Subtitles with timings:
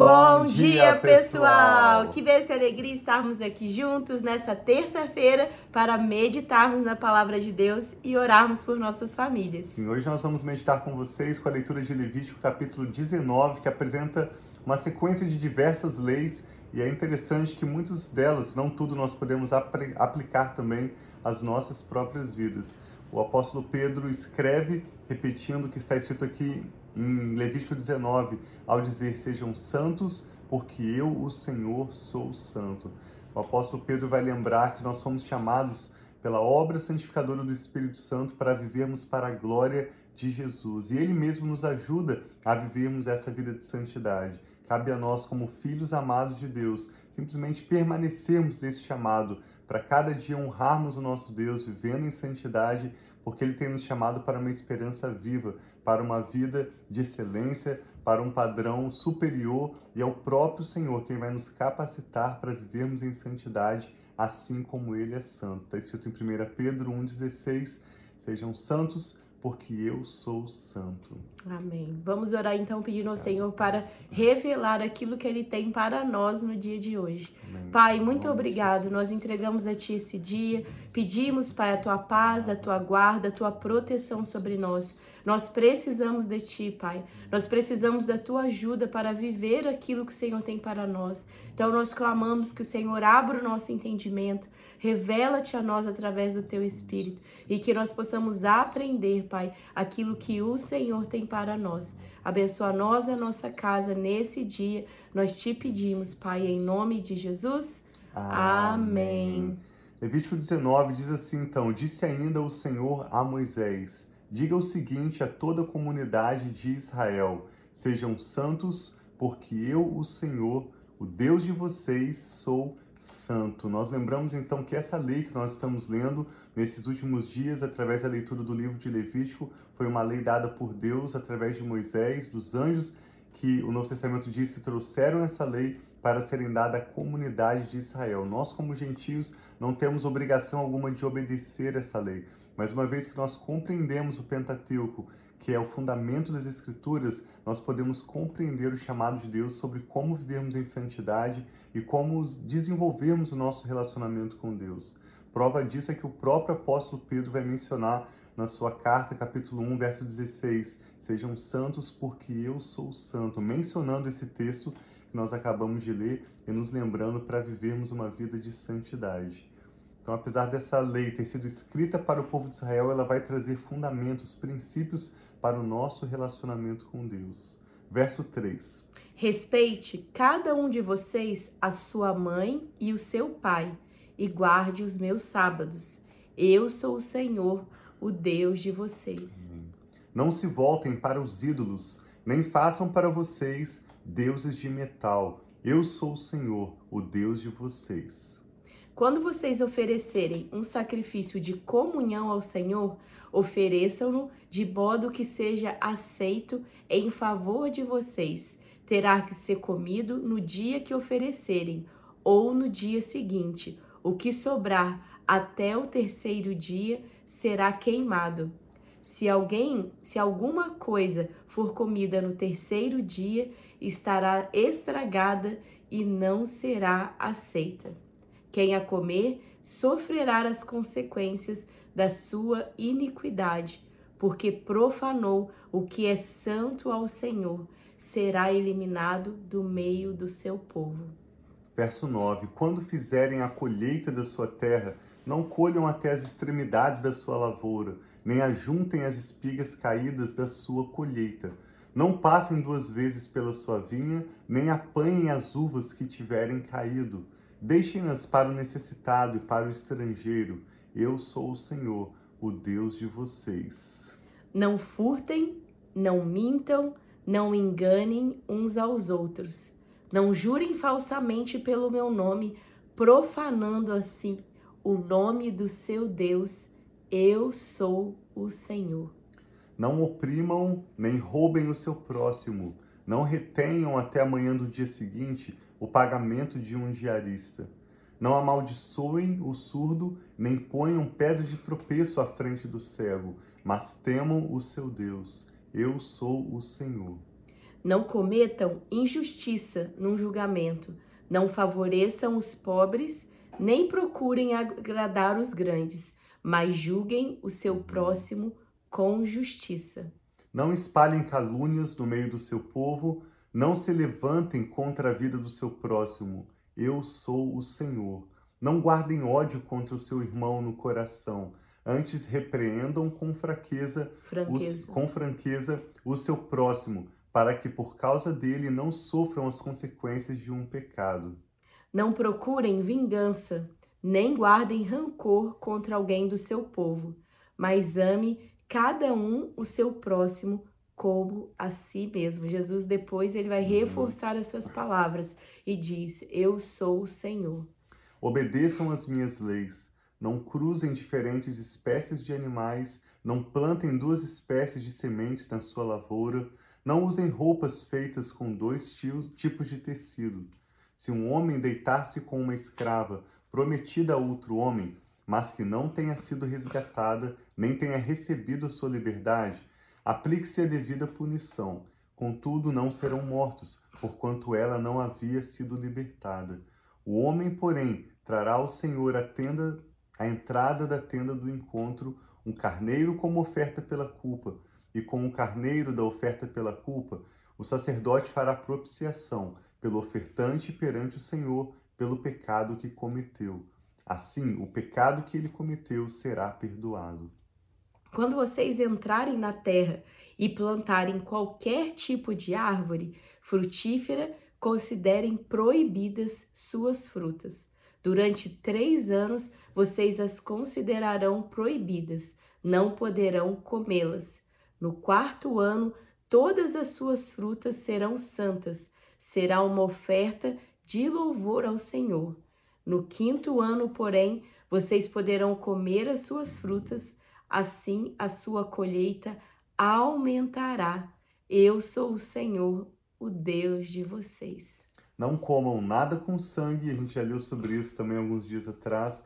[0.00, 2.08] Bom dia, pessoal!
[2.08, 7.94] Que bênção e alegria estarmos aqui juntos nessa terça-feira para meditarmos na palavra de Deus
[8.02, 9.66] e orarmos por nossas famílias.
[9.66, 13.68] Sim, hoje nós vamos meditar com vocês com a leitura de Levítico, capítulo 19, que
[13.68, 14.32] apresenta
[14.64, 19.52] uma sequência de diversas leis e é interessante que muitas delas, não tudo, nós podemos
[19.52, 22.78] aplicar também às nossas próprias vidas.
[23.12, 26.64] O apóstolo Pedro escreve repetindo o que está escrito aqui
[26.96, 32.90] em Levítico 19, ao dizer: Sejam santos, porque eu, o Senhor, sou santo.
[33.34, 38.34] O apóstolo Pedro vai lembrar que nós fomos chamados pela obra santificadora do Espírito Santo
[38.34, 40.90] para vivermos para a glória de Jesus.
[40.90, 44.40] E ele mesmo nos ajuda a vivermos essa vida de santidade.
[44.68, 49.38] Cabe a nós, como filhos amados de Deus, simplesmente permanecermos nesse chamado
[49.70, 52.92] para cada dia honrarmos o nosso Deus, vivendo em santidade,
[53.22, 58.20] porque Ele tem nos chamado para uma esperança viva, para uma vida de excelência, para
[58.20, 63.12] um padrão superior, e é o próprio Senhor quem vai nos capacitar para vivermos em
[63.12, 65.62] santidade, assim como Ele é santo.
[65.66, 67.78] Está escrito em 1 Pedro 1,16:
[68.16, 71.16] Sejam santos porque eu sou santo.
[71.48, 71.98] Amém.
[72.04, 76.54] Vamos orar então pedindo ao Senhor para revelar aquilo que Ele tem para nós no
[76.54, 77.26] dia de hoje.
[77.48, 77.70] Amém.
[77.70, 78.90] Pai, muito obrigado.
[78.90, 80.66] Nós entregamos a Ti esse dia.
[80.92, 84.98] Pedimos, Pai, a Tua paz, a Tua guarda, a Tua proteção sobre nós.
[85.24, 87.04] Nós precisamos de Ti, Pai.
[87.30, 91.26] Nós precisamos da Tua ajuda para viver aquilo que o Senhor tem para nós.
[91.54, 96.42] Então nós clamamos que o Senhor abra o nosso entendimento, revela-te a nós através do
[96.42, 101.94] Teu Espírito e que nós possamos aprender, Pai, aquilo que o Senhor tem para nós.
[102.24, 104.86] Abençoa nós a nossa casa nesse dia.
[105.14, 107.82] Nós te pedimos, Pai, em nome de Jesus.
[108.14, 109.50] Amém.
[109.50, 109.58] Amém.
[110.00, 115.26] Levítico 19 diz assim: então: Disse ainda o Senhor a Moisés Diga o seguinte a
[115.26, 120.68] toda a comunidade de Israel: Sejam santos, porque eu, o Senhor,
[121.00, 123.68] o Deus de vocês, sou santo.
[123.68, 128.08] Nós lembramos então que essa lei que nós estamos lendo nesses últimos dias, através da
[128.08, 132.54] leitura do livro de Levítico, foi uma lei dada por Deus através de Moisés, dos
[132.54, 132.96] anjos
[133.32, 137.78] que o Novo Testamento diz que trouxeram essa lei para serem dada à comunidade de
[137.78, 138.24] Israel.
[138.24, 142.26] Nós, como gentios, não temos obrigação alguma de obedecer essa lei,
[142.60, 145.06] mas uma vez que nós compreendemos o Pentateuco,
[145.38, 150.14] que é o fundamento das Escrituras, nós podemos compreender o chamado de Deus sobre como
[150.14, 151.42] vivermos em santidade
[151.74, 154.94] e como desenvolvermos o nosso relacionamento com Deus.
[155.32, 158.06] Prova disso é que o próprio apóstolo Pedro vai mencionar
[158.36, 164.26] na sua carta, capítulo 1, verso 16: Sejam santos porque eu sou santo, mencionando esse
[164.26, 164.70] texto
[165.10, 169.49] que nós acabamos de ler e nos lembrando para vivermos uma vida de santidade.
[170.10, 173.56] Então, apesar dessa lei ter sido escrita para o povo de Israel, ela vai trazer
[173.56, 177.60] fundamentos, princípios para o nosso relacionamento com Deus.
[177.88, 178.88] Verso 3.
[179.14, 183.72] Respeite cada um de vocês a sua mãe e o seu pai,
[184.18, 186.02] e guarde os meus sábados.
[186.36, 187.64] Eu sou o Senhor,
[188.00, 189.30] o Deus de vocês.
[190.12, 195.44] Não se voltem para os ídolos, nem façam para vocês deuses de metal.
[195.62, 198.40] Eu sou o Senhor, o Deus de vocês.
[198.94, 202.98] Quando vocês oferecerem um sacrifício de comunhão ao Senhor,
[203.32, 208.60] ofereçam-no de modo que seja aceito em favor de vocês.
[208.84, 211.86] Terá que ser comido no dia que oferecerem
[212.22, 213.78] ou no dia seguinte.
[214.02, 218.52] O que sobrar até o terceiro dia será queimado.
[219.02, 223.50] Se alguém, se alguma coisa for comida no terceiro dia,
[223.80, 225.58] estará estragada
[225.90, 227.96] e não será aceita.
[228.52, 233.84] Quem a comer sofrerá as consequências da sua iniquidade,
[234.18, 237.64] porque profanou o que é santo ao Senhor,
[237.96, 241.04] será eliminado do meio do seu povo.
[241.76, 247.14] Verso 9: Quando fizerem a colheita da sua terra, não colham até as extremidades da
[247.14, 251.52] sua lavoura, nem ajuntem as espigas caídas da sua colheita.
[251.94, 257.24] Não passem duas vezes pela sua vinha, nem apanhem as uvas que tiverem caído
[257.62, 260.62] Deixem-nas para o necessitado e para o estrangeiro.
[260.96, 262.10] Eu sou o Senhor,
[262.40, 264.18] o Deus de vocês.
[264.52, 265.58] Não furtem,
[265.94, 266.94] não mintam,
[267.26, 269.78] não enganem uns aos outros.
[270.10, 272.56] Não jurem falsamente pelo meu nome,
[272.96, 274.38] profanando assim
[274.82, 276.66] o nome do seu Deus.
[277.10, 279.12] Eu sou o Senhor.
[279.76, 282.74] Não oprimam nem roubem o seu próximo.
[283.06, 287.68] Não retenham até amanhã do dia seguinte o pagamento de um diarista.
[288.20, 294.52] Não amaldiçoem o surdo, nem ponham pedra de tropeço à frente do cego, mas temam
[294.52, 295.50] o seu Deus.
[295.72, 297.18] Eu sou o Senhor.
[297.82, 300.94] Não cometam injustiça num julgamento.
[301.30, 303.26] Não favoreçam os pobres,
[303.58, 306.12] nem procurem agradar os grandes,
[306.42, 308.52] mas julguem o seu próximo
[308.90, 310.12] com justiça.
[310.52, 315.48] Não espalhem calúnias no meio do seu povo, não se levantem contra a vida do
[315.48, 316.46] seu próximo.
[316.76, 318.26] Eu sou o Senhor.
[318.60, 321.52] Não guardem ódio contra o seu irmão no coração,
[321.84, 324.80] antes repreendam com fraqueza, franqueza.
[324.80, 330.38] Os, com franqueza o seu próximo, para que por causa dele não sofram as consequências
[330.38, 331.36] de um pecado.
[331.92, 333.68] Não procurem vingança,
[334.02, 337.16] nem guardem rancor contra alguém do seu povo,
[337.56, 340.64] mas ame cada um o seu próximo
[341.00, 342.46] como a si mesmo.
[342.46, 343.70] Jesus depois ele vai uhum.
[343.70, 345.34] reforçar essas palavras
[345.66, 347.66] e diz: Eu sou o Senhor.
[348.20, 349.90] Obedeçam as minhas leis.
[350.20, 356.46] Não cruzem diferentes espécies de animais, não plantem duas espécies de sementes na sua lavoura,
[356.84, 360.46] não usem roupas feitas com dois tipos de tecido.
[360.94, 364.94] Se um homem deitar-se com uma escrava prometida a outro homem,
[365.26, 369.62] mas que não tenha sido resgatada, nem tenha recebido a sua liberdade,
[370.10, 371.84] aplique-se a devida punição.
[372.16, 376.60] Contudo, não serão mortos, porquanto ela não havia sido libertada.
[377.04, 379.82] O homem, porém, trará ao Senhor a tenda,
[380.18, 384.56] a entrada da tenda do encontro, um carneiro como oferta pela culpa,
[384.94, 387.22] e com o carneiro da oferta pela culpa,
[387.56, 393.64] o sacerdote fará propiciação pelo ofertante perante o Senhor pelo pecado que cometeu
[394.10, 397.30] Assim, o pecado que ele cometeu será perdoado.
[398.12, 400.02] Quando vocês entrarem na terra
[400.38, 407.68] e plantarem qualquer tipo de árvore frutífera, considerem proibidas suas frutas.
[408.02, 414.40] Durante três anos vocês as considerarão proibidas, não poderão comê-las.
[414.80, 415.94] No quarto ano,
[416.28, 422.36] todas as suas frutas serão santas, será uma oferta de louvor ao Senhor.
[422.84, 427.16] No quinto ano, porém, vocês poderão comer as suas frutas,
[427.50, 429.36] assim a sua colheita
[429.76, 431.12] aumentará.
[431.48, 432.86] Eu sou o Senhor,
[433.18, 434.84] o Deus de vocês.
[435.18, 439.24] Não comam nada com sangue, a gente já leu sobre isso também alguns dias atrás.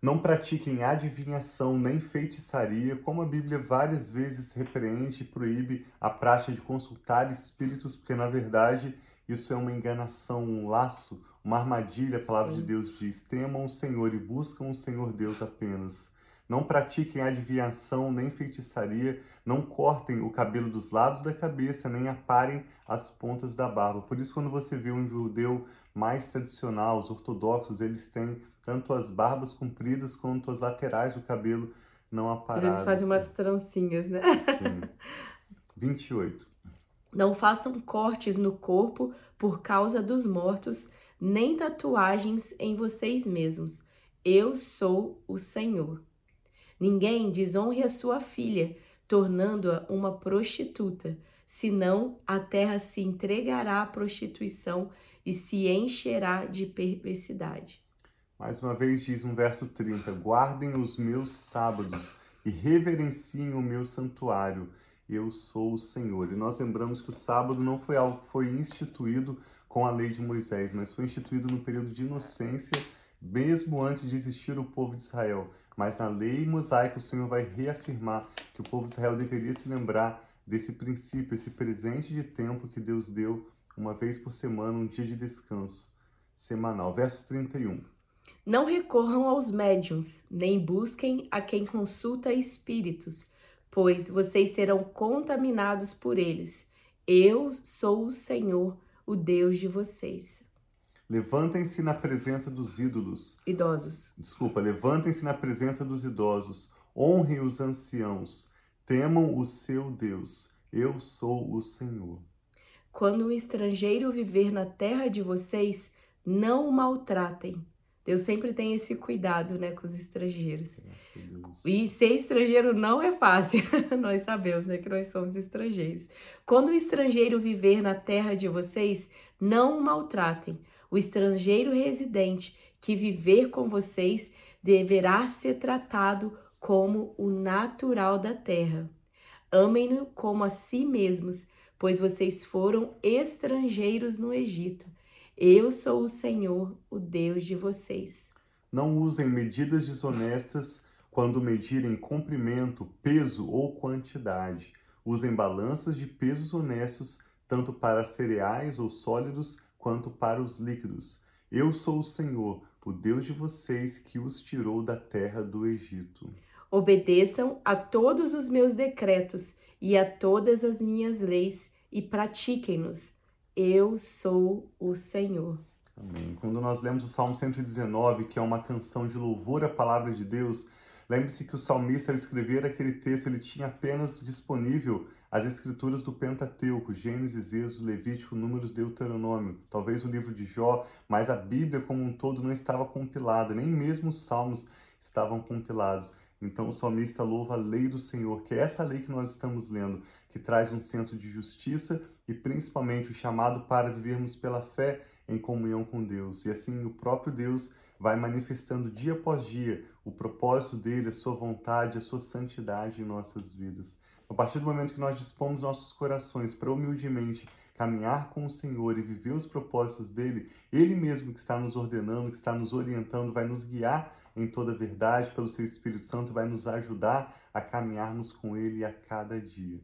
[0.00, 6.52] Não pratiquem adivinhação nem feitiçaria, como a Bíblia várias vezes repreende e proíbe a prática
[6.52, 8.96] de consultar espíritos, porque na verdade
[9.28, 12.60] isso é uma enganação, um laço, uma armadilha, a palavra Sim.
[12.60, 16.13] de Deus diz: temam o Senhor e buscam o Senhor Deus apenas.
[16.48, 22.64] Não pratiquem adivinhação nem feitiçaria, não cortem o cabelo dos lados da cabeça, nem aparem
[22.86, 24.02] as pontas da barba.
[24.02, 29.08] Por isso, quando você vê um judeu mais tradicional, os ortodoxos, eles têm tanto as
[29.08, 31.72] barbas compridas quanto as laterais do cabelo
[32.10, 32.74] não aparadas.
[32.74, 34.20] Eles fazem umas trancinhas, né?
[34.58, 34.82] Sim.
[35.76, 36.46] 28.
[37.12, 40.88] Não façam cortes no corpo por causa dos mortos,
[41.20, 43.84] nem tatuagens em vocês mesmos.
[44.24, 46.02] Eu sou o Senhor.
[46.84, 48.76] Ninguém desonre a sua filha,
[49.08, 51.16] tornando-a uma prostituta,
[51.46, 54.90] senão a terra se entregará à prostituição
[55.24, 57.80] e se encherá de perversidade.
[58.38, 62.12] Mais uma vez diz no verso 30: Guardem os meus sábados
[62.44, 64.68] e reverenciem o meu santuário.
[65.08, 66.30] Eu sou o Senhor.
[66.30, 69.38] E nós lembramos que o sábado não foi algo que foi instituído
[69.70, 72.78] com a lei de Moisés, mas foi instituído no período de inocência,
[73.22, 75.50] mesmo antes de existir o povo de Israel.
[75.76, 79.68] Mas na lei mosaica o Senhor vai reafirmar que o povo de Israel deveria se
[79.68, 84.86] lembrar desse princípio, esse presente de tempo que Deus deu uma vez por semana, um
[84.86, 85.92] dia de descanso
[86.36, 86.94] semanal.
[86.94, 87.80] Verso 31.
[88.46, 93.32] Não recorram aos médiums, nem busquem a quem consulta espíritos,
[93.70, 96.68] pois vocês serão contaminados por eles.
[97.06, 98.76] Eu sou o Senhor,
[99.06, 100.44] o Deus de vocês.
[101.08, 103.38] Levantem-se na presença dos ídolos.
[103.46, 104.12] Idosos.
[104.16, 106.72] Desculpa, levantem-se na presença dos idosos.
[106.96, 108.50] Honrem os anciãos.
[108.86, 110.54] Temam o seu Deus.
[110.72, 112.18] Eu sou o Senhor.
[112.90, 115.90] Quando o estrangeiro viver na terra de vocês,
[116.24, 117.64] não o maltratem.
[118.04, 120.80] Deus sempre tem esse cuidado, né, com os estrangeiros.
[121.64, 123.62] E ser estrangeiro não é fácil.
[123.98, 126.08] nós sabemos, né, que nós somos estrangeiros.
[126.44, 129.08] Quando o estrangeiro viver na terra de vocês,
[129.40, 130.58] não o maltratem.
[130.94, 134.30] O estrangeiro residente que viver com vocês
[134.62, 138.88] deverá ser tratado como o natural da terra.
[139.50, 141.48] Amem-no como a si mesmos,
[141.80, 144.86] pois vocês foram estrangeiros no Egito.
[145.36, 148.28] Eu sou o Senhor, o Deus de vocês.
[148.70, 154.72] Não usem medidas desonestas quando medirem comprimento, peso ou quantidade.
[155.04, 161.22] Usem balanças de pesos honestos, tanto para cereais ou sólidos, quanto para os líquidos.
[161.52, 166.34] Eu sou o Senhor, o Deus de vocês, que os tirou da terra do Egito.
[166.70, 173.12] Obedeçam a todos os meus decretos e a todas as minhas leis e pratiquem-nos.
[173.54, 175.58] Eu sou o Senhor.
[175.94, 176.34] Amém.
[176.40, 180.24] Quando nós lemos o Salmo 119, que é uma canção de louvor à palavra de
[180.24, 180.66] Deus,
[181.08, 186.12] lembre-se que o salmista, ao escrever aquele texto, ele tinha apenas disponível as escrituras do
[186.12, 192.04] Pentateuco, Gênesis, Êxodo, Levítico, Números, Deuteronômio, talvez o livro de Jó, mas a Bíblia como
[192.04, 194.68] um todo não estava compilada, nem mesmo os salmos
[195.00, 196.14] estavam compilados.
[196.40, 199.70] Então o salmista louva a lei do Senhor, que é essa lei que nós estamos
[199.70, 205.04] lendo, que traz um senso de justiça e principalmente o chamado para vivermos pela fé
[205.28, 206.44] em comunhão com Deus.
[206.44, 211.34] E assim o próprio Deus vai manifestando dia após dia o propósito dele, a sua
[211.34, 213.96] vontade, a sua santidade em nossas vidas.
[214.28, 218.98] A partir do momento que nós dispomos nossos corações para humildemente caminhar com o Senhor
[218.98, 223.32] e viver os propósitos dele, ele mesmo que está nos ordenando, que está nos orientando,
[223.32, 227.60] vai nos guiar em toda a verdade pelo seu Espírito Santo, vai nos ajudar a
[227.60, 229.80] caminharmos com ele a cada dia.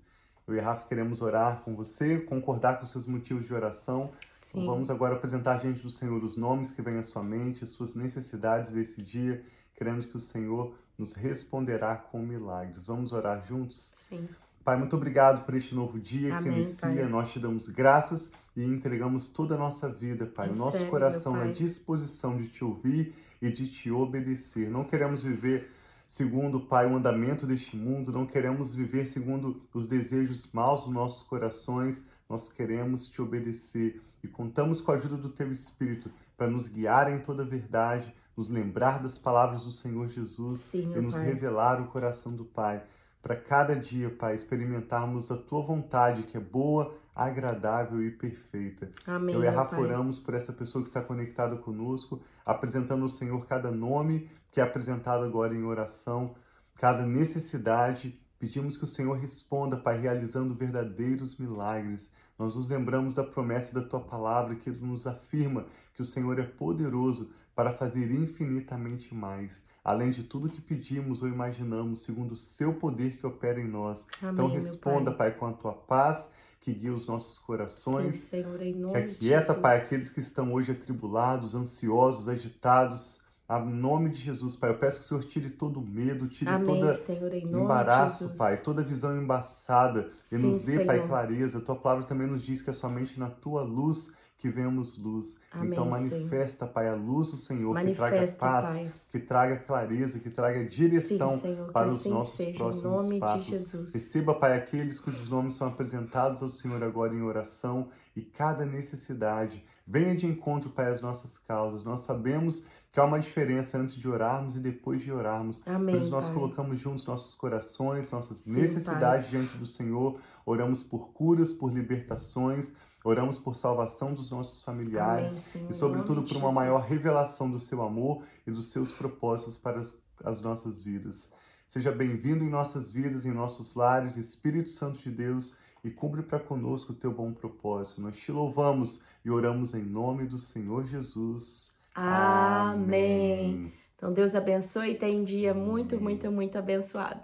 [0.47, 4.11] Eu e Rafa queremos orar com você, concordar com seus motivos de oração,
[4.53, 4.67] Sim.
[4.67, 7.95] Vamos agora apresentar diante do Senhor os nomes que vêm à sua mente, as suas
[7.95, 9.45] necessidades desse dia,
[9.77, 12.85] crendo que o Senhor nos responderá com milagres.
[12.85, 13.95] Vamos orar juntos?
[14.09, 14.29] Sim.
[14.65, 17.03] Pai, muito obrigado por este novo dia que Amém, se inicia.
[17.03, 17.09] Pai.
[17.09, 21.33] Nós te damos graças e entregamos toda a nossa vida, Pai, o nosso Recebe, coração
[21.35, 24.69] na disposição de te ouvir e de te obedecer.
[24.69, 25.71] Não queremos viver
[26.07, 31.23] segundo, Pai, o andamento deste mundo, não queremos viver segundo os desejos maus dos nossos
[31.23, 36.69] corações, nós queremos te obedecer e contamos com a ajuda do teu Espírito para nos
[36.69, 41.17] guiar em toda a verdade, nos lembrar das palavras do Senhor Jesus Sim, e nos
[41.17, 41.27] Pai.
[41.27, 42.83] revelar o coração do Pai.
[43.21, 48.89] Para cada dia, Pai, experimentarmos a tua vontade, que é boa, agradável e perfeita.
[49.07, 49.35] Amém.
[49.35, 53.45] Eu e a Rafa oramos por essa pessoa que está conectada conosco, apresentando ao Senhor
[53.47, 56.35] cada nome que é apresentado agora em oração,
[56.77, 58.19] cada necessidade.
[58.41, 62.11] Pedimos que o Senhor responda, Pai, realizando verdadeiros milagres.
[62.39, 66.45] Nós nos lembramos da promessa da tua palavra que nos afirma que o Senhor é
[66.45, 72.73] poderoso para fazer infinitamente mais, além de tudo que pedimos ou imaginamos, segundo o seu
[72.73, 74.07] poder que opera em nós.
[74.23, 75.31] Amém, então responda, Pai.
[75.31, 76.31] Pai, com a tua paz
[76.61, 79.55] que guia os nossos Sim, corações, Senhor, em que nome de aquieta.
[79.55, 83.20] Pai, aqueles que estão hoje atribulados, ansiosos, agitados.
[83.51, 86.49] Em nome de Jesus, Pai, eu peço que o Senhor tire todo o medo, tire
[86.51, 88.39] Amém, toda Senhor, embaraço, de.
[88.39, 91.09] Pai, toda visão embaçada e Sim, nos dê, Pai, Senhor.
[91.09, 91.59] clareza.
[91.59, 95.39] A tua palavra também nos diz que é somente na tua luz que vemos luz.
[95.53, 96.01] Amém, então Senhor.
[96.01, 98.93] manifesta, Pai, a luz do Senhor que traga Manifesta, paz, Pai.
[99.11, 103.15] que traga clareza, que traga direção Sim, Senhor, para os assim nossos seja, próximos nome
[103.17, 103.47] de passos.
[103.47, 103.93] Jesus.
[103.93, 109.63] Receba, Pai, aqueles cujos nomes são apresentados ao Senhor agora em oração e cada necessidade.
[109.87, 111.85] Venha de encontro, Pai, às nossas causas.
[111.85, 115.63] Nós sabemos que há uma diferença antes de orarmos e depois de orarmos.
[115.67, 116.35] Amém, Por isso nós Pai.
[116.35, 120.19] colocamos juntos nossos corações, nossas Sim, necessidades diante do Senhor.
[120.45, 122.73] Oramos por curas, por libertações.
[123.05, 127.59] Oramos por salvação dos nossos familiares Amém, Senhor, e, sobretudo, por uma maior revelação do
[127.59, 131.31] seu amor e dos seus propósitos para as, as nossas vidas.
[131.67, 136.41] Seja bem-vindo em nossas vidas, em nossos lares, Espírito Santo de Deus, e cumpre para
[136.41, 138.03] conosco o teu bom propósito.
[138.03, 141.80] Nós te louvamos e oramos em nome do Senhor Jesus.
[142.01, 143.73] Amém.
[143.95, 147.21] Então, Deus abençoe e tenha um dia muito, muito, muito abençoado.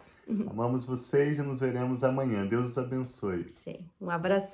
[0.51, 2.47] Amamos vocês e nos veremos amanhã.
[2.47, 3.47] Deus os abençoe.
[3.57, 3.89] Sim.
[4.01, 4.45] Um abração.